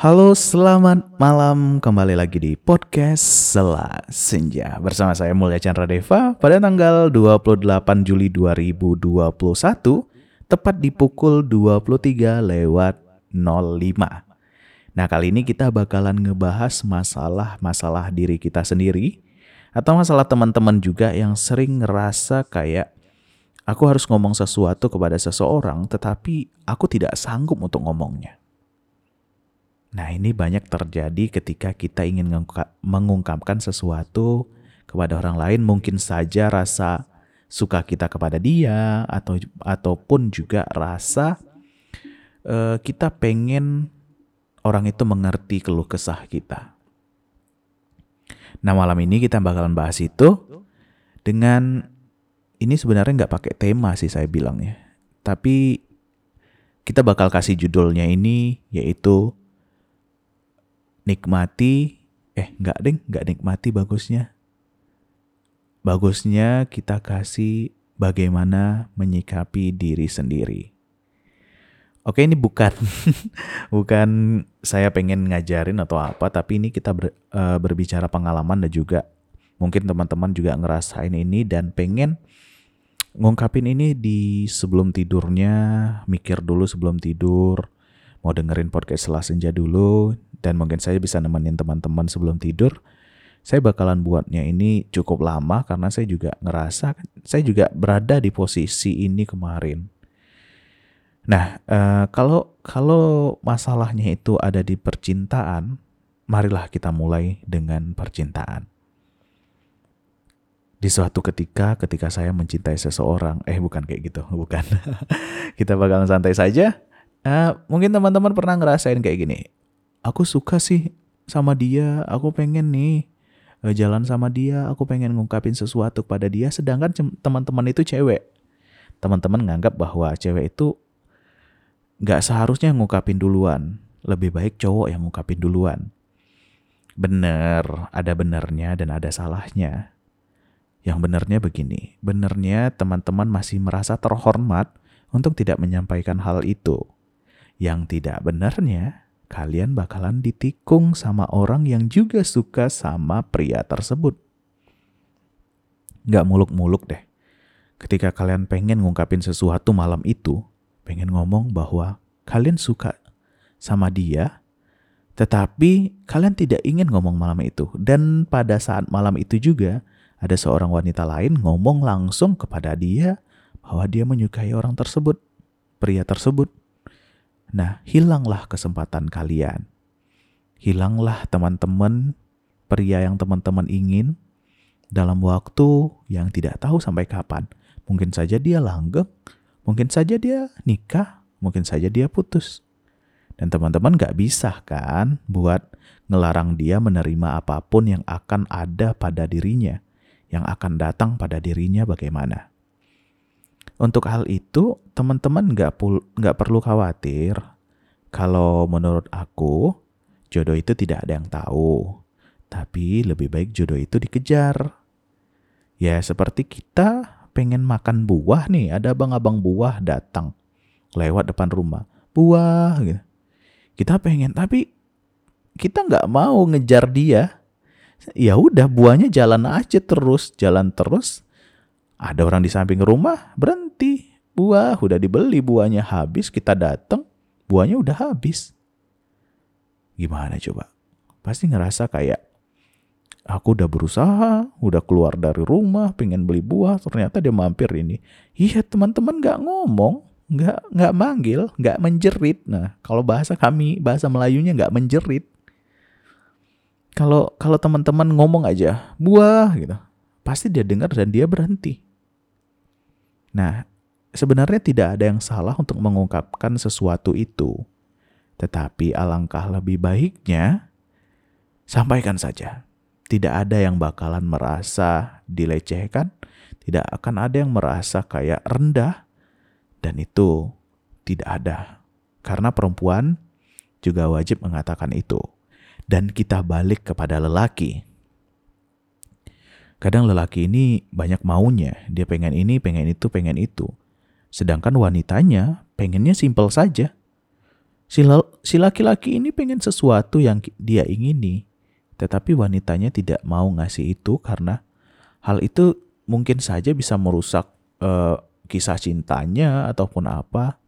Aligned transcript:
Halo, 0.00 0.32
selamat 0.32 1.20
malam. 1.20 1.76
Kembali 1.76 2.16
lagi 2.16 2.40
di 2.40 2.56
podcast 2.56 3.20
Sela 3.20 4.00
Senja 4.08 4.80
bersama 4.80 5.12
saya 5.12 5.36
Mulya 5.36 5.60
Chandra 5.60 5.84
Deva 5.84 6.32
pada 6.40 6.56
tanggal 6.56 7.12
28 7.12 8.08
Juli 8.08 8.32
2021 8.32 8.96
tepat 10.48 10.80
di 10.80 10.88
pukul 10.88 11.44
23 11.44 12.40
lewat 12.40 12.96
05. 13.28 14.96
Nah, 14.96 15.04
kali 15.04 15.36
ini 15.36 15.44
kita 15.44 15.68
bakalan 15.68 16.16
ngebahas 16.16 16.80
masalah-masalah 16.80 18.08
diri 18.08 18.40
kita 18.40 18.64
sendiri 18.64 19.20
atau 19.76 20.00
masalah 20.00 20.24
teman-teman 20.24 20.80
juga 20.80 21.12
yang 21.12 21.36
sering 21.36 21.84
ngerasa 21.84 22.48
kayak 22.48 22.88
aku 23.68 23.84
harus 23.84 24.08
ngomong 24.08 24.32
sesuatu 24.32 24.88
kepada 24.88 25.20
seseorang 25.20 25.84
tetapi 25.84 26.48
aku 26.64 26.88
tidak 26.88 27.12
sanggup 27.20 27.60
untuk 27.60 27.84
ngomongnya. 27.84 28.39
Nah, 29.90 30.14
ini 30.14 30.30
banyak 30.30 30.70
terjadi 30.70 31.40
ketika 31.40 31.74
kita 31.74 32.06
ingin 32.06 32.30
mengungkapkan 32.78 33.58
sesuatu 33.58 34.46
kepada 34.86 35.18
orang 35.18 35.34
lain, 35.34 35.60
mungkin 35.66 35.98
saja 35.98 36.46
rasa 36.46 37.10
suka 37.50 37.82
kita 37.82 38.06
kepada 38.06 38.38
dia 38.38 39.02
atau 39.10 39.34
ataupun 39.58 40.30
juga 40.30 40.62
rasa 40.70 41.42
uh, 42.46 42.78
kita 42.78 43.10
pengen 43.18 43.90
orang 44.62 44.86
itu 44.86 45.02
mengerti 45.02 45.58
keluh 45.58 45.90
kesah 45.90 46.22
kita. 46.30 46.78
Nah, 48.62 48.78
malam 48.78 48.98
ini 49.02 49.18
kita 49.18 49.42
bakalan 49.42 49.74
bahas 49.74 49.98
itu 49.98 50.38
dengan 51.26 51.90
ini 52.62 52.78
sebenarnya 52.78 53.26
nggak 53.26 53.34
pakai 53.34 53.54
tema 53.58 53.98
sih 53.98 54.06
saya 54.12 54.30
bilang 54.30 54.62
ya. 54.62 54.78
Tapi 55.26 55.82
kita 56.86 57.02
bakal 57.02 57.26
kasih 57.26 57.58
judulnya 57.58 58.06
ini 58.06 58.62
yaitu 58.70 59.34
nikmati 61.04 62.02
eh 62.36 62.52
nggak 62.56 62.78
deng 62.80 62.98
nggak 63.06 63.24
nikmati 63.26 63.68
bagusnya. 63.72 64.32
Bagusnya 65.80 66.68
kita 66.68 67.00
kasih 67.00 67.72
bagaimana 67.96 68.88
menyikapi 68.96 69.72
diri 69.72 70.08
sendiri. 70.08 70.72
Oke 72.00 72.24
ini 72.24 72.32
bukan 72.32 72.72
bukan 73.74 74.08
saya 74.64 74.88
pengen 74.88 75.28
ngajarin 75.28 75.76
atau 75.84 76.00
apa 76.00 76.32
tapi 76.32 76.56
ini 76.56 76.72
kita 76.72 76.96
ber, 76.96 77.12
uh, 77.28 77.60
berbicara 77.60 78.08
pengalaman 78.08 78.64
dan 78.64 78.72
juga 78.72 79.04
mungkin 79.60 79.84
teman-teman 79.84 80.32
juga 80.32 80.56
ngerasain 80.56 81.12
ini 81.12 81.44
dan 81.44 81.76
pengen 81.76 82.16
ngungkapin 83.12 83.68
ini 83.68 83.92
di 83.92 84.48
sebelum 84.48 84.96
tidurnya 84.96 85.52
mikir 86.08 86.40
dulu 86.40 86.64
sebelum 86.64 86.96
tidur 86.96 87.68
mau 88.24 88.32
dengerin 88.32 88.72
podcast 88.72 89.04
setelah 89.04 89.20
senja 89.20 89.52
dulu 89.52 90.16
dan 90.40 90.56
mungkin 90.56 90.80
saya 90.80 90.96
bisa 90.96 91.20
nemenin 91.20 91.54
teman-teman 91.56 92.08
sebelum 92.08 92.40
tidur. 92.40 92.80
Saya 93.40 93.64
bakalan 93.64 94.04
buatnya 94.04 94.44
ini 94.44 94.84
cukup 94.92 95.24
lama 95.24 95.64
karena 95.64 95.88
saya 95.88 96.04
juga 96.04 96.36
ngerasa 96.44 96.92
saya 97.24 97.42
juga 97.44 97.72
berada 97.72 98.20
di 98.20 98.28
posisi 98.28 99.04
ini 99.04 99.24
kemarin. 99.24 99.88
Nah, 101.24 101.56
uh, 101.64 102.04
kalau 102.12 102.56
kalau 102.60 103.36
masalahnya 103.40 104.12
itu 104.12 104.36
ada 104.40 104.60
di 104.60 104.76
percintaan, 104.76 105.80
marilah 106.28 106.68
kita 106.68 106.92
mulai 106.92 107.40
dengan 107.48 107.96
percintaan. 107.96 108.68
Di 110.80 110.88
suatu 110.88 111.20
ketika, 111.20 111.76
ketika 111.76 112.08
saya 112.08 112.32
mencintai 112.32 112.76
seseorang, 112.76 113.44
eh 113.44 113.60
bukan 113.60 113.84
kayak 113.84 114.00
gitu, 114.12 114.24
bukan. 114.42 114.64
kita 115.60 115.76
bakalan 115.76 116.08
santai 116.08 116.32
saja. 116.32 116.80
Uh, 117.20 117.56
mungkin 117.68 117.92
teman-teman 117.92 118.32
pernah 118.32 118.56
ngerasain 118.56 118.96
kayak 119.04 119.28
gini 119.28 119.59
aku 120.00 120.24
suka 120.24 120.60
sih 120.60 120.92
sama 121.28 121.54
dia, 121.54 122.02
aku 122.08 122.34
pengen 122.34 122.74
nih 122.74 123.06
eh, 123.62 123.74
jalan 123.76 124.02
sama 124.02 124.32
dia, 124.32 124.66
aku 124.68 124.88
pengen 124.88 125.14
ngungkapin 125.14 125.54
sesuatu 125.54 126.02
pada 126.02 126.26
dia, 126.26 126.50
sedangkan 126.50 126.92
teman-teman 127.20 127.70
itu 127.70 127.86
cewek. 127.86 128.26
Teman-teman 129.00 129.40
nganggap 129.48 129.76
bahwa 129.80 130.12
cewek 130.12 130.52
itu 130.52 130.76
nggak 132.00 132.20
seharusnya 132.24 132.72
ngungkapin 132.72 133.20
duluan, 133.20 133.80
lebih 134.04 134.32
baik 134.32 134.56
cowok 134.56 134.92
yang 134.92 135.04
ngungkapin 135.04 135.40
duluan. 135.40 135.92
Bener, 136.96 137.88
ada 137.94 138.12
benernya 138.12 138.76
dan 138.76 138.92
ada 138.92 139.08
salahnya. 139.08 139.96
Yang 140.80 140.98
benernya 141.04 141.38
begini, 141.40 142.00
benernya 142.00 142.72
teman-teman 142.72 143.28
masih 143.28 143.60
merasa 143.60 144.00
terhormat 144.00 144.72
untuk 145.12 145.36
tidak 145.36 145.60
menyampaikan 145.60 146.20
hal 146.24 146.40
itu. 146.44 146.88
Yang 147.60 148.00
tidak 148.00 148.24
benernya, 148.24 148.99
kalian 149.30 149.78
bakalan 149.78 150.18
ditikung 150.18 150.98
sama 150.98 151.24
orang 151.30 151.62
yang 151.62 151.86
juga 151.86 152.26
suka 152.26 152.66
sama 152.66 153.22
pria 153.22 153.62
tersebut. 153.62 154.18
Gak 156.10 156.26
muluk-muluk 156.26 156.90
deh. 156.90 157.06
Ketika 157.78 158.10
kalian 158.10 158.50
pengen 158.50 158.82
ngungkapin 158.82 159.22
sesuatu 159.22 159.70
malam 159.70 160.02
itu, 160.02 160.42
pengen 160.82 161.14
ngomong 161.14 161.54
bahwa 161.54 162.02
kalian 162.26 162.58
suka 162.58 162.98
sama 163.56 163.88
dia, 163.88 164.42
tetapi 165.14 165.94
kalian 166.04 166.34
tidak 166.34 166.60
ingin 166.66 166.90
ngomong 166.90 167.14
malam 167.14 167.38
itu. 167.40 167.70
Dan 167.78 168.26
pada 168.26 168.58
saat 168.58 168.90
malam 168.90 169.16
itu 169.16 169.38
juga, 169.40 169.80
ada 170.20 170.36
seorang 170.36 170.68
wanita 170.68 171.08
lain 171.08 171.40
ngomong 171.40 171.80
langsung 171.80 172.36
kepada 172.36 172.76
dia 172.76 173.16
bahwa 173.64 173.88
dia 173.88 174.04
menyukai 174.04 174.52
orang 174.52 174.76
tersebut, 174.76 175.16
pria 175.80 176.04
tersebut. 176.04 176.52
Nah, 177.50 177.82
hilanglah 177.82 178.46
kesempatan 178.46 179.10
kalian. 179.10 179.66
Hilanglah 180.60 181.26
teman-teman 181.26 182.14
pria 182.70 183.02
yang 183.02 183.18
teman-teman 183.18 183.66
ingin 183.66 184.14
dalam 184.90 185.18
waktu 185.22 185.90
yang 186.06 186.30
tidak 186.30 186.62
tahu 186.62 186.78
sampai 186.78 187.06
kapan. 187.06 187.50
Mungkin 187.90 188.14
saja 188.14 188.38
dia 188.38 188.62
langgeng, 188.62 189.08
mungkin 189.66 189.90
saja 189.90 190.14
dia 190.14 190.50
nikah, 190.62 191.26
mungkin 191.42 191.66
saja 191.66 191.90
dia 191.90 192.06
putus. 192.06 192.62
Dan 193.34 193.48
teman-teman 193.48 193.96
gak 193.96 194.14
bisa 194.20 194.62
kan 194.68 195.18
buat 195.24 195.64
ngelarang 196.12 196.60
dia 196.60 196.76
menerima 196.76 197.40
apa 197.40 197.62
pun 197.64 197.88
yang 197.88 198.04
akan 198.04 198.44
ada 198.52 198.92
pada 198.92 199.24
dirinya, 199.24 199.80
yang 200.28 200.44
akan 200.44 200.76
datang 200.76 201.16
pada 201.16 201.40
dirinya 201.40 201.88
bagaimana. 201.88 202.49
Untuk 203.80 204.04
hal 204.12 204.28
itu, 204.28 204.76
teman-teman 204.92 205.56
nggak 205.56 205.80
nggak 206.20 206.36
perlu 206.36 206.60
khawatir. 206.60 207.40
Kalau 208.12 208.68
menurut 208.68 209.08
aku, 209.08 209.72
jodoh 210.28 210.52
itu 210.52 210.76
tidak 210.76 211.08
ada 211.08 211.16
yang 211.16 211.24
tahu. 211.32 211.88
Tapi 212.52 213.08
lebih 213.08 213.32
baik 213.32 213.56
jodoh 213.56 213.80
itu 213.80 213.96
dikejar. 213.96 214.76
Ya 215.80 215.96
seperti 216.04 216.44
kita 216.44 217.24
pengen 217.32 217.64
makan 217.64 218.04
buah 218.04 218.52
nih, 218.52 218.76
ada 218.76 218.92
abang-abang 218.92 219.40
buah 219.40 219.80
datang 219.80 220.36
lewat 220.92 221.32
depan 221.32 221.48
rumah. 221.48 221.88
Buah 222.12 222.84
gitu. 222.84 223.00
Kita 223.80 223.96
pengen, 223.96 224.36
tapi 224.36 224.68
kita 225.56 225.88
nggak 225.88 226.04
mau 226.04 226.44
ngejar 226.44 226.84
dia. 226.92 227.40
Ya 228.12 228.36
udah 228.36 228.68
buahnya 228.68 229.08
jalan 229.08 229.48
aja 229.48 229.80
terus, 229.80 230.36
jalan 230.36 230.68
terus. 230.68 231.24
Ada 232.00 232.24
orang 232.24 232.40
di 232.40 232.48
samping 232.48 232.80
rumah, 232.80 233.36
berhenti. 233.36 234.08
Buah 234.32 234.80
udah 234.80 234.96
dibeli, 234.96 235.44
buahnya 235.44 235.84
habis, 235.84 236.32
kita 236.32 236.56
datang, 236.56 237.04
buahnya 237.44 237.76
udah 237.76 237.96
habis. 238.08 238.56
Gimana 240.00 240.40
coba? 240.40 240.72
Pasti 241.20 241.44
ngerasa 241.44 241.92
kayak 241.92 242.24
aku 243.28 243.52
udah 243.52 243.68
berusaha, 243.68 244.48
udah 244.64 244.80
keluar 244.80 245.20
dari 245.20 245.44
rumah, 245.44 245.92
pengen 245.92 246.24
beli 246.24 246.40
buah, 246.40 246.80
ternyata 246.80 247.20
dia 247.20 247.34
mampir 247.34 247.68
ini. 247.76 248.00
Iya 248.32 248.64
teman-teman 248.64 249.20
gak 249.20 249.44
ngomong, 249.44 250.00
gak, 250.32 250.64
nggak 250.72 250.94
manggil, 250.96 251.52
gak 251.60 251.76
menjerit. 251.76 252.40
Nah 252.48 252.80
kalau 252.80 253.04
bahasa 253.04 253.36
kami, 253.36 253.76
bahasa 253.76 254.08
Melayunya 254.08 254.56
gak 254.56 254.72
menjerit. 254.72 255.28
Kalau 256.96 257.36
kalau 257.36 257.60
teman-teman 257.60 258.08
ngomong 258.16 258.48
aja 258.48 258.96
buah 258.96 259.52
gitu, 259.52 259.76
pasti 260.24 260.48
dia 260.48 260.64
dengar 260.64 260.88
dan 260.88 261.12
dia 261.12 261.28
berhenti. 261.28 261.89
Nah, 263.30 263.66
sebenarnya 264.10 264.58
tidak 264.58 264.88
ada 264.98 265.04
yang 265.10 265.20
salah 265.22 265.54
untuk 265.58 265.78
mengungkapkan 265.78 266.58
sesuatu 266.58 267.14
itu. 267.14 267.62
Tetapi 268.40 268.96
alangkah 268.96 269.46
lebih 269.46 269.78
baiknya, 269.78 270.70
sampaikan 271.68 272.16
saja. 272.16 272.64
Tidak 273.10 273.30
ada 273.30 273.58
yang 273.58 273.76
bakalan 273.76 274.22
merasa 274.22 275.22
dilecehkan, 275.26 276.14
tidak 276.62 276.86
akan 276.94 277.26
ada 277.26 277.42
yang 277.42 277.50
merasa 277.50 278.06
kayak 278.06 278.42
rendah, 278.46 279.06
dan 279.82 279.98
itu 279.98 280.50
tidak 281.02 281.26
ada. 281.26 281.58
Karena 282.22 282.54
perempuan 282.54 283.18
juga 283.82 284.06
wajib 284.06 284.44
mengatakan 284.44 284.92
itu. 284.94 285.18
Dan 285.90 286.06
kita 286.14 286.46
balik 286.46 286.86
kepada 286.86 287.18
lelaki. 287.18 287.82
Kadang 289.80 290.04
lelaki 290.04 290.44
ini 290.44 290.84
banyak 290.92 291.24
maunya, 291.24 291.72
dia 291.88 292.04
pengen 292.04 292.36
ini, 292.36 292.60
pengen 292.60 292.84
itu, 292.84 293.08
pengen 293.08 293.40
itu. 293.40 293.64
Sedangkan 294.28 294.76
wanitanya 294.76 295.64
pengennya 295.80 296.12
simpel 296.12 296.52
saja. 296.52 296.92
Si 297.88 298.56
laki-laki 298.60 299.16
ini 299.16 299.32
pengen 299.32 299.58
sesuatu 299.58 300.20
yang 300.20 300.44
dia 300.60 300.84
ingini, 300.84 301.48
tetapi 301.96 302.36
wanitanya 302.36 302.92
tidak 302.92 303.24
mau 303.24 303.48
ngasih 303.50 303.96
itu 303.96 304.20
karena 304.20 304.60
hal 305.24 305.40
itu 305.40 305.74
mungkin 306.04 306.44
saja 306.44 306.76
bisa 306.76 307.00
merusak 307.00 307.48
uh, 307.80 308.20
kisah 308.46 308.76
cintanya 308.76 309.66
ataupun 309.72 310.06
apa. 310.06 310.60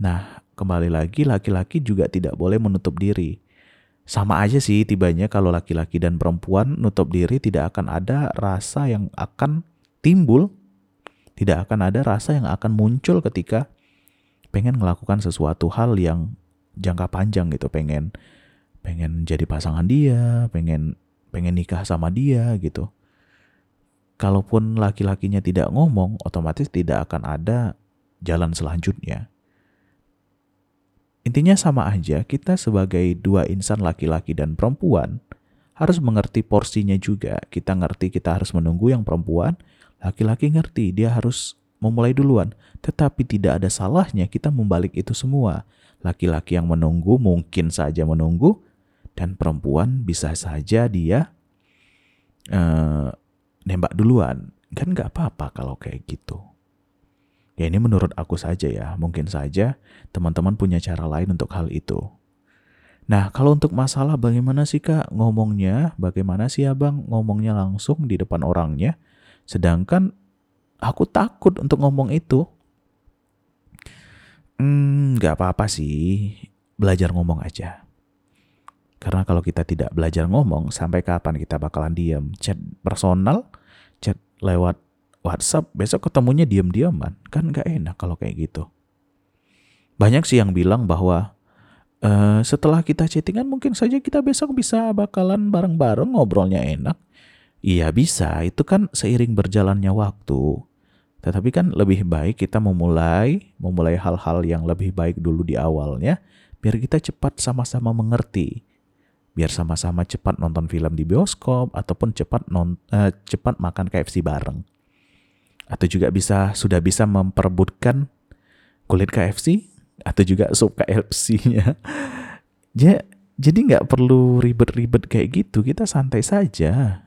Nah, 0.00 0.42
kembali 0.58 0.90
lagi 0.90 1.22
laki-laki 1.22 1.78
juga 1.78 2.10
tidak 2.10 2.34
boleh 2.34 2.58
menutup 2.58 2.98
diri. 2.98 3.43
Sama 4.04 4.44
aja 4.44 4.60
sih 4.60 4.84
tibanya 4.84 5.32
kalau 5.32 5.48
laki-laki 5.48 5.96
dan 5.96 6.20
perempuan 6.20 6.76
nutup 6.76 7.08
diri 7.08 7.40
tidak 7.40 7.72
akan 7.72 7.88
ada 7.88 8.28
rasa 8.36 8.84
yang 8.88 9.08
akan 9.16 9.64
timbul. 10.04 10.52
Tidak 11.34 11.66
akan 11.66 11.90
ada 11.90 12.04
rasa 12.04 12.36
yang 12.36 12.46
akan 12.46 12.76
muncul 12.76 13.18
ketika 13.24 13.66
pengen 14.54 14.78
melakukan 14.78 15.18
sesuatu 15.18 15.66
hal 15.72 15.98
yang 15.98 16.38
jangka 16.78 17.10
panjang 17.10 17.50
gitu, 17.50 17.66
pengen 17.66 18.14
pengen 18.84 19.26
jadi 19.26 19.42
pasangan 19.48 19.88
dia, 19.88 20.46
pengen 20.54 20.94
pengen 21.34 21.58
nikah 21.58 21.82
sama 21.82 22.12
dia 22.12 22.54
gitu. 22.62 22.86
Kalaupun 24.14 24.78
laki-lakinya 24.78 25.42
tidak 25.42 25.74
ngomong, 25.74 26.22
otomatis 26.22 26.70
tidak 26.70 27.10
akan 27.10 27.26
ada 27.26 27.74
jalan 28.22 28.54
selanjutnya. 28.54 29.33
Intinya 31.24 31.56
sama 31.56 31.88
aja, 31.88 32.20
kita 32.20 32.60
sebagai 32.60 33.16
dua 33.16 33.48
insan 33.48 33.80
laki-laki 33.80 34.36
dan 34.36 34.52
perempuan 34.60 35.24
harus 35.72 35.96
mengerti 35.96 36.44
porsinya 36.44 36.94
juga. 37.00 37.40
Kita 37.48 37.72
ngerti 37.72 38.12
kita 38.12 38.36
harus 38.36 38.52
menunggu 38.52 38.92
yang 38.92 39.02
perempuan, 39.02 39.56
laki-laki 40.04 40.52
ngerti 40.52 40.92
dia 40.92 41.16
harus 41.16 41.56
memulai 41.80 42.12
duluan. 42.12 42.52
Tetapi 42.84 43.24
tidak 43.24 43.64
ada 43.64 43.72
salahnya 43.72 44.28
kita 44.28 44.52
membalik 44.52 44.92
itu 44.92 45.16
semua. 45.16 45.64
Laki-laki 46.04 46.60
yang 46.60 46.68
menunggu 46.68 47.16
mungkin 47.16 47.72
saja 47.72 48.04
menunggu, 48.04 48.60
dan 49.16 49.38
perempuan 49.38 50.04
bisa 50.04 50.36
saja 50.36 50.84
dia 50.90 51.32
uh, 52.52 53.08
nembak 53.64 53.96
duluan. 53.96 54.52
Kan 54.76 54.92
nggak 54.92 55.08
apa-apa 55.14 55.56
kalau 55.56 55.80
kayak 55.80 56.04
gitu. 56.04 56.53
Ya 57.54 57.70
ini 57.70 57.78
menurut 57.78 58.10
aku 58.18 58.34
saja 58.34 58.66
ya, 58.66 58.98
mungkin 58.98 59.30
saja 59.30 59.78
teman-teman 60.10 60.58
punya 60.58 60.82
cara 60.82 61.06
lain 61.06 61.38
untuk 61.38 61.54
hal 61.54 61.70
itu. 61.70 62.02
Nah, 63.04 63.28
kalau 63.30 63.54
untuk 63.54 63.70
masalah 63.76 64.16
bagaimana 64.16 64.64
sih 64.64 64.80
Kak 64.80 65.12
ngomongnya, 65.12 65.92
bagaimana 66.00 66.48
sih 66.48 66.64
Abang 66.64 67.04
ngomongnya 67.06 67.52
langsung 67.52 68.08
di 68.08 68.16
depan 68.16 68.40
orangnya, 68.42 68.96
sedangkan 69.44 70.10
aku 70.80 71.04
takut 71.04 71.54
untuk 71.60 71.84
ngomong 71.84 72.10
itu. 72.10 72.48
Hmm, 74.56 75.20
gak 75.20 75.36
apa-apa 75.38 75.68
sih, 75.68 76.34
belajar 76.80 77.12
ngomong 77.12 77.44
aja. 77.44 77.84
Karena 78.98 79.20
kalau 79.28 79.44
kita 79.44 79.68
tidak 79.68 79.92
belajar 79.92 80.24
ngomong, 80.24 80.72
sampai 80.72 81.04
kapan 81.04 81.36
kita 81.36 81.60
bakalan 81.60 81.92
diam? 81.92 82.32
Chat 82.40 82.56
personal, 82.80 83.52
chat 84.00 84.16
lewat 84.40 84.80
WhatsApp, 85.24 85.72
besok 85.72 86.12
ketemunya 86.12 86.44
diam-diaman. 86.44 87.16
Kan 87.32 87.50
gak 87.50 87.64
enak 87.64 87.96
kalau 87.96 88.14
kayak 88.20 88.44
gitu. 88.44 88.68
Banyak 89.96 90.28
sih 90.28 90.36
yang 90.36 90.52
bilang 90.52 90.84
bahwa 90.84 91.32
uh, 92.04 92.44
setelah 92.44 92.84
kita 92.84 93.08
chattingan 93.08 93.48
mungkin 93.48 93.72
saja 93.72 93.96
kita 93.98 94.20
besok 94.20 94.52
bisa 94.52 94.92
bakalan 94.92 95.48
bareng-bareng 95.48 96.12
ngobrolnya 96.12 96.60
enak. 96.60 97.00
Iya 97.64 97.88
bisa, 97.96 98.44
itu 98.44 98.60
kan 98.60 98.92
seiring 98.92 99.32
berjalannya 99.32 99.88
waktu. 99.88 100.60
Tetapi 101.24 101.48
kan 101.48 101.72
lebih 101.72 102.04
baik 102.04 102.44
kita 102.44 102.60
memulai, 102.60 103.56
memulai 103.56 103.96
hal-hal 103.96 104.44
yang 104.44 104.68
lebih 104.68 104.92
baik 104.92 105.16
dulu 105.16 105.40
di 105.40 105.56
awalnya, 105.56 106.20
biar 106.60 106.76
kita 106.76 107.00
cepat 107.00 107.40
sama-sama 107.40 107.96
mengerti. 107.96 108.60
Biar 109.32 109.48
sama-sama 109.48 110.04
cepat 110.04 110.36
nonton 110.36 110.68
film 110.68 110.92
di 110.92 111.08
bioskop 111.08 111.72
ataupun 111.72 112.12
cepat 112.12 112.44
non, 112.52 112.76
uh, 112.92 113.08
cepat 113.24 113.56
makan 113.56 113.88
KFC 113.88 114.20
bareng. 114.20 114.73
Atau 115.64 115.88
juga 115.88 116.12
bisa 116.12 116.52
sudah 116.52 116.78
bisa 116.80 117.08
memperebutkan 117.08 118.08
kulit 118.84 119.08
KFC 119.08 119.70
atau 120.04 120.22
juga 120.26 120.52
sup 120.52 120.76
KFC-nya. 120.76 121.78
Jadi 123.34 123.58
nggak 123.66 123.90
perlu 123.90 124.38
ribet-ribet 124.38 125.10
kayak 125.10 125.28
gitu, 125.42 125.66
kita 125.66 125.90
santai 125.90 126.22
saja. 126.22 127.02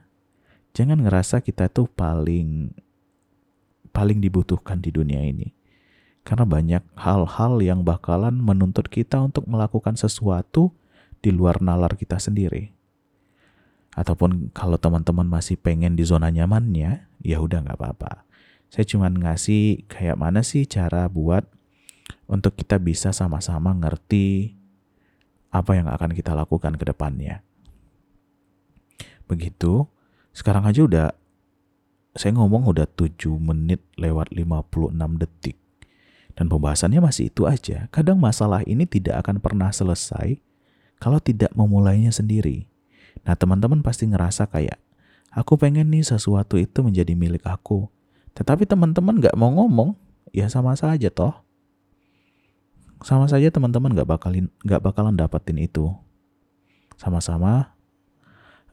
Jangan 0.75 0.99
ngerasa 1.01 1.39
kita 1.39 1.71
tuh 1.71 1.87
paling 1.87 2.75
paling 3.95 4.19
dibutuhkan 4.19 4.77
di 4.83 4.91
dunia 4.91 5.23
ini. 5.23 5.55
Karena 6.27 6.43
banyak 6.43 6.83
hal-hal 6.99 7.63
yang 7.63 7.87
bakalan 7.87 8.35
menuntut 8.35 8.91
kita 8.91 9.23
untuk 9.23 9.47
melakukan 9.47 9.95
sesuatu 9.95 10.75
di 11.23 11.31
luar 11.31 11.63
nalar 11.63 11.95
kita 11.95 12.19
sendiri. 12.19 12.75
Ataupun 13.95 14.51
kalau 14.51 14.77
teman-teman 14.77 15.25
masih 15.25 15.57
pengen 15.57 15.95
di 15.95 16.03
zona 16.03 16.29
nyamannya, 16.29 17.09
ya 17.23 17.37
udah 17.39 17.63
nggak 17.63 17.79
apa-apa. 17.79 18.26
Saya 18.67 18.83
cuma 18.83 19.07
ngasih 19.07 19.87
kayak 19.87 20.19
mana 20.19 20.43
sih 20.43 20.67
cara 20.67 21.07
buat 21.07 21.47
untuk 22.27 22.59
kita 22.59 22.77
bisa 22.77 23.15
sama-sama 23.15 23.71
ngerti 23.71 24.55
apa 25.47 25.79
yang 25.79 25.87
akan 25.87 26.11
kita 26.11 26.35
lakukan 26.35 26.75
ke 26.75 26.83
depannya. 26.83 27.41
Begitu, 29.27 29.87
sekarang 30.35 30.67
aja 30.67 30.83
udah 30.83 31.07
saya 32.17 32.33
ngomong 32.33 32.65
udah 32.67 32.89
7 32.89 33.37
menit 33.37 33.85
lewat 33.95 34.33
56 34.33 35.21
detik. 35.21 35.57
Dan 36.37 36.49
pembahasannya 36.49 37.01
masih 37.01 37.33
itu 37.33 37.49
aja. 37.49 37.89
Kadang 37.89 38.21
masalah 38.21 38.61
ini 38.65 38.85
tidak 38.85 39.25
akan 39.25 39.41
pernah 39.41 39.69
selesai 39.73 40.37
kalau 40.97 41.17
tidak 41.21 41.49
memulainya 41.53 42.13
sendiri. 42.13 42.69
Nah 43.25 43.33
teman-teman 43.33 43.81
pasti 43.81 44.05
ngerasa 44.05 44.49
kayak, 44.49 44.77
aku 45.33 45.57
pengen 45.57 45.89
nih 45.89 46.05
sesuatu 46.05 46.57
itu 46.57 46.85
menjadi 46.85 47.13
milik 47.17 47.45
aku. 47.45 47.89
Tetapi 48.37 48.69
teman-teman 48.69 49.17
gak 49.17 49.33
mau 49.33 49.49
ngomong, 49.49 49.97
ya 50.29 50.45
sama 50.45 50.77
saja 50.77 51.09
toh. 51.09 51.33
Sama 53.01 53.25
saja 53.25 53.49
teman-teman 53.49 53.97
gak 53.97 54.05
bakalin 54.05 54.53
gak 54.61 54.85
bakalan 54.85 55.17
dapetin 55.17 55.57
itu. 55.57 55.89
Sama-sama 57.01 57.73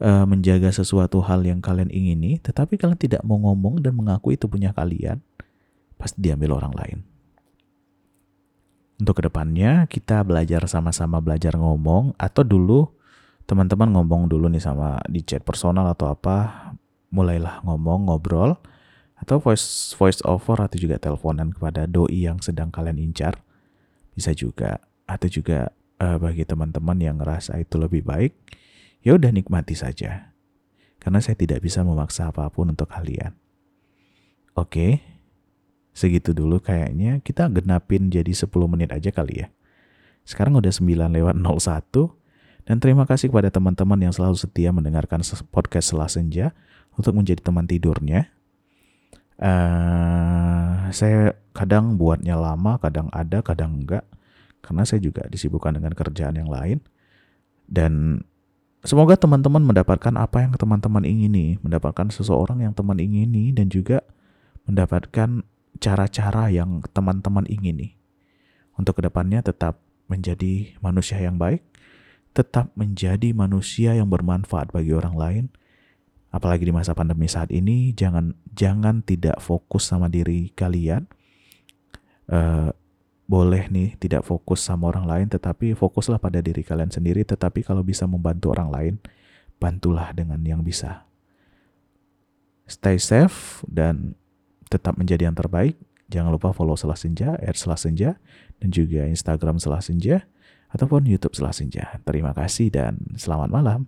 uh, 0.05 0.29
menjaga 0.29 0.69
sesuatu 0.69 1.25
hal 1.25 1.41
yang 1.49 1.65
kalian 1.65 1.89
ingini, 1.89 2.37
tetapi 2.45 2.77
kalian 2.77 3.01
tidak 3.01 3.25
mau 3.25 3.41
ngomong 3.41 3.81
dan 3.81 3.97
mengaku 3.97 4.37
itu 4.37 4.45
punya 4.45 4.77
kalian, 4.77 5.25
pasti 5.97 6.21
diambil 6.21 6.61
orang 6.61 6.75
lain. 6.77 6.99
Untuk 9.01 9.17
ke 9.17 9.23
depannya 9.27 9.89
kita 9.89 10.23
belajar 10.23 10.69
sama-sama 10.69 11.19
belajar 11.19 11.57
ngomong 11.59 12.15
atau 12.15 12.47
dulu 12.47 12.95
teman-teman 13.45 13.91
ngomong 13.91 14.31
dulu 14.31 14.47
nih 14.49 14.63
sama 14.63 15.03
di 15.11 15.21
chat 15.25 15.41
personal 15.41 15.89
atau 15.89 16.13
apa, 16.13 16.71
mulailah 17.11 17.65
ngomong 17.65 18.13
ngobrol 18.13 18.61
atau 19.25 19.41
voice 19.41 19.97
voice 19.97 20.21
over 20.29 20.61
atau 20.61 20.77
juga 20.77 21.01
teleponan 21.01 21.51
kepada 21.51 21.89
doi 21.89 22.29
yang 22.29 22.45
sedang 22.45 22.69
kalian 22.69 23.01
incar 23.01 23.41
bisa 24.13 24.37
juga 24.37 24.85
atau 25.09 25.27
juga 25.33 25.73
uh, 25.99 26.21
bagi 26.21 26.45
teman-teman 26.45 27.01
yang 27.01 27.17
ngerasa 27.19 27.57
itu 27.57 27.81
lebih 27.81 28.05
baik 28.05 28.37
ya 29.05 29.15
udah 29.15 29.31
nikmati 29.31 29.77
saja. 29.77 30.33
Karena 30.99 31.21
saya 31.21 31.37
tidak 31.37 31.61
bisa 31.61 31.85
memaksa 31.85 32.33
apa 32.33 32.49
pun 32.49 32.73
untuk 32.73 32.89
kalian. 32.89 33.37
Oke, 34.57 35.05
segitu 35.93 36.33
dulu 36.33 36.65
kayaknya. 36.65 37.21
Kita 37.21 37.53
genapin 37.53 38.09
jadi 38.09 38.33
10 38.33 38.49
menit 38.65 38.89
aja 38.89 39.13
kali 39.13 39.45
ya. 39.45 39.53
Sekarang 40.25 40.57
udah 40.57 40.73
9 40.73 40.89
lewat 41.13 41.37
01. 41.37 42.65
Dan 42.65 42.81
terima 42.81 43.05
kasih 43.05 43.29
kepada 43.29 43.53
teman-teman 43.53 44.01
yang 44.01 44.17
selalu 44.17 44.41
setia 44.41 44.73
mendengarkan 44.73 45.21
podcast 45.53 45.93
Selah 45.93 46.09
Senja 46.09 46.57
untuk 46.97 47.13
menjadi 47.13 47.45
teman 47.45 47.69
tidurnya. 47.69 48.33
Uh, 49.35 50.89
saya 50.95 51.35
kadang 51.51 51.99
buatnya 51.99 52.39
lama, 52.39 52.79
kadang 52.79 53.11
ada, 53.11 53.43
kadang 53.43 53.83
enggak. 53.83 54.07
Karena 54.63 54.87
saya 54.87 55.03
juga 55.03 55.27
disibukkan 55.29 55.77
dengan 55.77 55.93
kerjaan 55.93 56.39
yang 56.39 56.49
lain. 56.49 56.79
Dan 57.65 58.23
Semoga 58.85 59.17
teman-teman 59.17 59.65
mendapatkan 59.65 60.13
apa 60.13 60.45
yang 60.45 60.53
teman-teman 60.61 61.09
ingini, 61.09 61.57
mendapatkan 61.65 62.13
seseorang 62.13 62.61
yang 62.61 62.77
teman 62.77 63.01
ingini, 63.01 63.49
dan 63.49 63.73
juga 63.73 64.05
mendapatkan 64.69 65.41
cara-cara 65.81 66.53
yang 66.53 66.85
teman-teman 66.93 67.49
ingini. 67.49 67.97
Untuk 68.77 69.01
ke 69.01 69.09
depannya 69.09 69.41
tetap 69.41 69.81
menjadi 70.05 70.77
manusia 70.85 71.17
yang 71.17 71.41
baik, 71.41 71.65
tetap 72.37 72.77
menjadi 72.77 73.33
manusia 73.33 73.97
yang 73.97 74.13
bermanfaat 74.13 74.69
bagi 74.69 74.93
orang 74.93 75.17
lain. 75.17 75.45
Apalagi 76.35 76.67
di 76.67 76.75
masa 76.75 76.99
pandemi 76.99 77.31
saat 77.31 77.55
ini, 77.55 77.95
jangan 77.95 78.35
jangan 78.51 79.07
tidak 79.07 79.39
fokus 79.39 79.87
sama 79.87 80.11
diri 80.11 80.51
kalian. 80.51 81.07
Uh, 82.27 82.75
boleh 83.25 83.73
nih 83.73 83.97
tidak 83.97 84.27
fokus 84.27 84.61
sama 84.61 84.93
orang 84.93 85.09
lain 85.09 85.27
tetapi 85.33 85.73
fokuslah 85.73 86.21
pada 86.21 86.45
diri 86.45 86.61
kalian 86.61 86.93
sendiri 86.93 87.25
tetapi 87.25 87.65
kalau 87.65 87.81
bisa 87.81 88.05
membantu 88.05 88.53
orang 88.53 88.69
lain 88.69 88.95
bantulah 89.57 90.13
dengan 90.13 90.41
yang 90.45 90.61
bisa 90.61 91.09
stay 92.69 93.01
safe 93.01 93.65
dan 93.65 94.13
tetap 94.69 95.01
menjadi 95.01 95.29
yang 95.33 95.37
terbaik 95.37 95.81
jangan 96.13 96.33
lupa 96.33 96.53
follow 96.53 96.77
Selah 96.77 96.99
Senja 96.99 97.37
at 97.41 97.57
Selah 97.57 97.81
Senja 97.81 98.21
dan 98.61 98.69
juga 98.69 99.09
Instagram 99.09 99.57
Selah 99.57 99.81
Senja 99.81 100.29
ataupun 100.75 101.07
YouTube 101.07 101.35
Selah 101.39 101.55
Senja. 101.55 102.03
Terima 102.03 102.35
kasih 102.35 102.71
dan 102.71 102.99
selamat 103.15 103.49
malam. 103.51 103.87